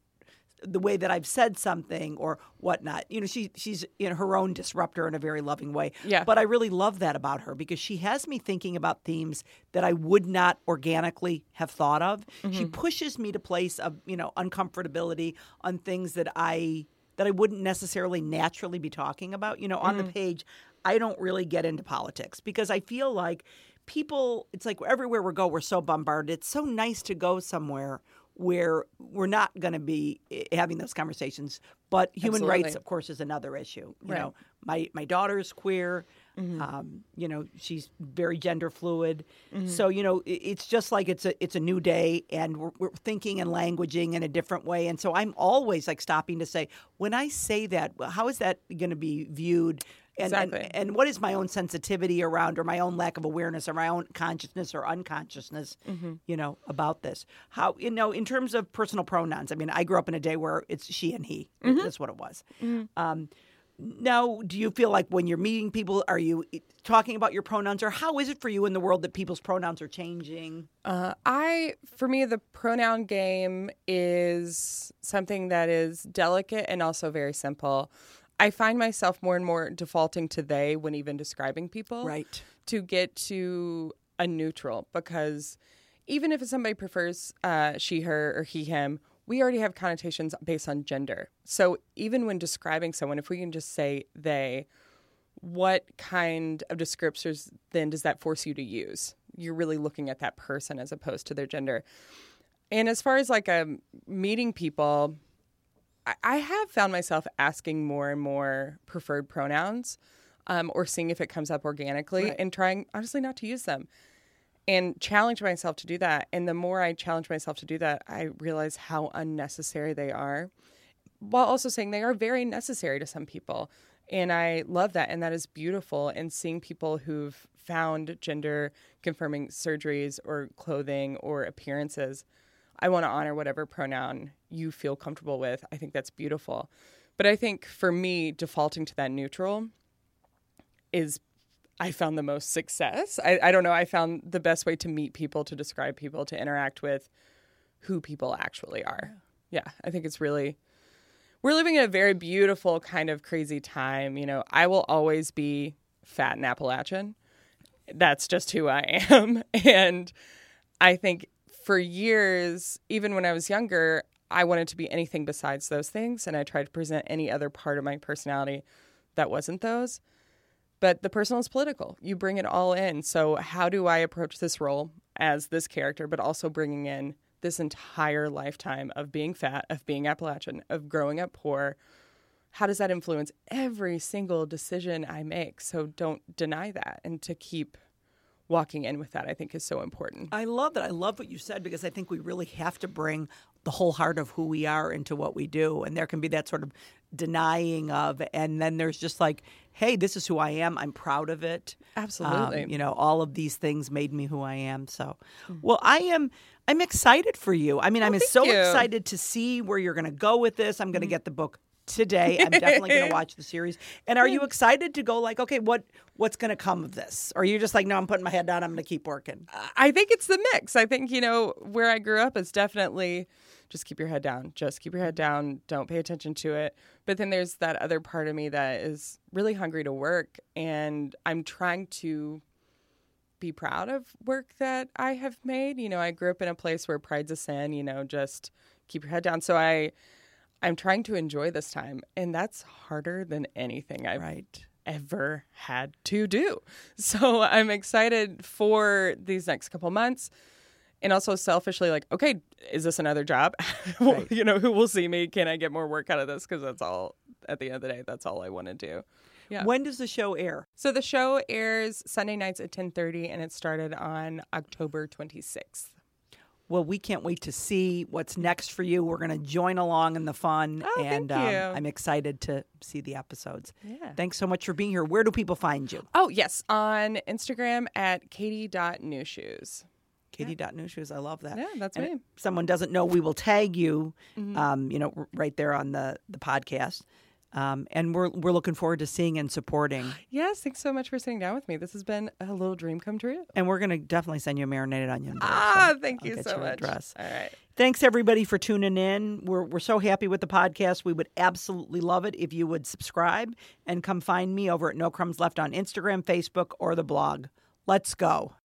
[0.62, 3.04] the way that I've said something or whatnot.
[3.08, 5.92] You know, she she's in her own disruptor in a very loving way.
[6.04, 6.24] Yeah.
[6.24, 9.84] But I really love that about her because she has me thinking about themes that
[9.84, 12.24] I would not organically have thought of.
[12.42, 12.70] She mm-hmm.
[12.70, 17.60] pushes me to place of, you know, uncomfortability on things that I that I wouldn't
[17.60, 19.60] necessarily naturally be talking about.
[19.60, 20.12] You know, on the mm-hmm.
[20.12, 20.46] page,
[20.84, 23.44] I don't really get into politics because I feel like
[23.86, 26.30] people it's like everywhere we go we're so bombarded.
[26.30, 28.00] It's so nice to go somewhere
[28.38, 31.60] where we're not going to be eh, having those conversations.
[31.90, 33.94] But human rights, of course, is another issue.
[34.02, 34.18] You Right.
[34.20, 36.04] know, my my daughter's queer.
[36.38, 39.24] Um, you know, she's very gender fluid.
[39.66, 40.22] So you know, i-
[40.52, 44.14] it's just like it's a it's a new day, and we're, we're thinking and languaging
[44.14, 44.86] in a different way.
[44.86, 48.60] And so I'm always like stopping to say, when I say that, how is that
[48.76, 49.82] going to be viewed?
[50.18, 50.60] And, Exactly.
[50.60, 53.74] and and what is my own sensitivity around or my own lack of awareness or
[53.74, 56.14] my own consciousness or unconsciousness Mm-hmm.
[56.26, 59.84] you know about this how you know in terms of personal pronouns i mean i
[59.84, 61.78] grew up in a day where it's she and he Mm-hmm.
[61.82, 62.42] that's what it was
[62.96, 63.28] um,
[63.78, 66.44] now do you feel like when you're meeting people are you
[66.82, 69.40] talking about your pronouns or how is it for you in the world that people's
[69.40, 76.64] pronouns are changing Uh, I, for me, the pronoun game is something that is delicate
[76.68, 77.90] and also very simple.
[78.40, 82.04] I find myself more and more defaulting to they when even describing people.
[82.04, 85.56] right To get to a neutral because
[86.06, 90.68] even if somebody prefers uh, she, her, or he, him, we already have connotations based
[90.68, 91.28] on gender.
[91.44, 94.66] So even when describing someone, if we can just say they,
[95.34, 99.14] what kind of descriptors then does that force you to use?
[99.36, 101.84] You're really looking at that person as opposed to their gender.
[102.72, 105.16] And as far as like um, meeting people,
[106.22, 109.98] I, have found myself asking more and more preferred pronouns
[110.46, 112.36] um, or seeing if it comes up organically Right.
[112.38, 113.88] and trying, honestly, not to use them
[114.66, 116.28] and challenge myself to do that.
[116.32, 120.50] And the more I challenge myself to do that, I realize how unnecessary they are,
[121.20, 123.70] while also saying they are very necessary to some people.
[124.10, 125.10] And I love that.
[125.10, 126.08] And that is beautiful.
[126.10, 132.24] And seeing people who've found gender confirming surgeries or clothing or appearances,
[132.78, 135.64] I want to honor whatever pronoun you feel comfortable with.
[135.72, 136.70] I think that's beautiful.
[137.16, 139.68] But I think for me, defaulting to that neutral
[140.92, 141.20] is
[141.80, 143.20] I found the most success.
[143.24, 143.72] I, I don't know.
[143.72, 147.08] I found the best way to meet people, to describe people, to interact with
[147.80, 149.12] who people actually are.
[149.50, 150.58] Yeah, I think it's really,
[151.42, 154.16] we're living in a very beautiful, kind of crazy time.
[154.16, 157.14] You know, I will always be fat and Appalachian.
[157.94, 159.42] That's just who I am.
[159.64, 160.12] And
[160.80, 161.26] I think
[161.68, 166.26] for years, even when I was younger, I wanted to be anything besides those things.
[166.26, 168.62] And I tried to present any other part of my personality
[169.16, 170.00] that wasn't those
[170.80, 171.96] but the personal is political.
[172.00, 173.02] You bring it all in.
[173.02, 177.60] So, how do I approach this role as this character, but also bringing in this
[177.60, 181.76] entire lifetime of being fat, of being Appalachian, of growing up poor?
[182.52, 185.60] How does that influence every single decision I make?
[185.60, 187.00] So, don't deny that.
[187.04, 187.76] And to keep
[188.48, 190.30] walking in with that, I think is so important.
[190.32, 190.84] I love that.
[190.84, 193.28] I love what you said because I think we really have to bring
[193.64, 195.82] the whole heart of who we are into what we do.
[195.82, 196.72] And there can be that sort of
[197.14, 200.78] denying of, and then there's just like, hey, this is who I am.
[200.78, 201.76] I'm proud of it.
[201.96, 202.64] Absolutely.
[202.64, 204.86] Um, you know, all of these things made me who I am.
[204.88, 205.16] So,
[205.62, 206.30] well, I am.
[206.66, 207.80] I'm excited for you.
[207.80, 208.58] I mean, I'm so you.
[208.58, 210.80] excited to see where you're going to go with this.
[210.80, 211.58] I'm going to get the book
[211.88, 212.38] today.
[212.40, 213.78] I'm definitely going to watch the series.
[214.06, 215.84] And are you excited to go like, okay, what
[216.16, 217.32] what's going to come of this?
[217.34, 218.62] Or are you just like, no, I'm putting my head down.
[218.62, 219.46] I'm going to keep working.
[219.76, 220.74] I think it's the mix.
[220.76, 223.28] I think, you know, where I grew up is definitely
[223.70, 224.52] just keep your head down.
[224.54, 225.60] Just keep your head down.
[225.68, 226.76] Don't pay attention to it.
[227.06, 230.38] But then there's that other part of me that is really hungry to work.
[230.56, 232.42] And I'm trying to
[233.40, 235.78] be proud of work that I have made.
[235.78, 238.50] You know, I grew up in a place where pride's a sin, you know, just
[238.88, 239.40] keep your head down.
[239.40, 239.92] So I
[240.62, 242.00] I'm trying to enjoy this time.
[242.16, 244.64] And that's harder than anything I've Right.
[244.86, 246.58] ever had to do.
[246.96, 250.30] So I'm excited for these next couple months.
[251.00, 252.40] And also selfishly, like, okay,
[252.72, 253.54] is this another job?
[254.00, 254.32] Well, Right.
[254.32, 255.28] you know, who will see me?
[255.28, 256.44] Can I get more work out of this?
[256.44, 257.14] Because that's all,
[257.48, 259.02] at the end of the day, that's all I want to do.
[259.48, 259.64] Yeah.
[259.64, 260.66] When does the show air?
[260.74, 265.92] So the show airs Sunday nights at 10:30 and it started on October 26th.
[266.70, 269.02] Well, we can't wait to see what's next for you.
[269.02, 271.40] We're going to join along in the fun, Oh, and um.
[271.74, 273.72] I'm excited to see the episodes.
[273.82, 274.12] Yeah.
[274.14, 275.02] Thanks so much for being here.
[275.04, 276.04] Where do people find you?
[276.14, 279.84] Oh, yes, on Instagram at katie.newshoes.
[280.32, 281.10] Katie.newshoes.
[281.10, 281.56] I love that.
[281.58, 282.12] Yeah, that's And me.
[282.12, 284.56] If someone doesn't know, we will tag you, Mm-hmm.
[284.56, 287.02] um, you know, right there on the, the podcast.
[287.52, 290.12] Um, and we're, we're looking forward to seeing and supporting.
[290.28, 291.76] Yes, thanks so much for sitting down with me.
[291.76, 293.44] This has been a little dream come true.
[293.54, 295.38] And we're going to definitely send you a marinated onion.
[295.40, 296.78] Ah, so thank I'll you so you much.
[296.78, 297.14] dress.
[297.18, 297.50] All right.
[297.76, 299.40] Thanks everybody for tuning in.
[299.44, 301.04] We're we're so happy with the podcast.
[301.04, 303.54] We would absolutely love it if you would subscribe
[303.86, 307.46] and come find me over at No Crumbs Left on Instagram, Facebook, or the blog.
[307.86, 308.54] Let's go.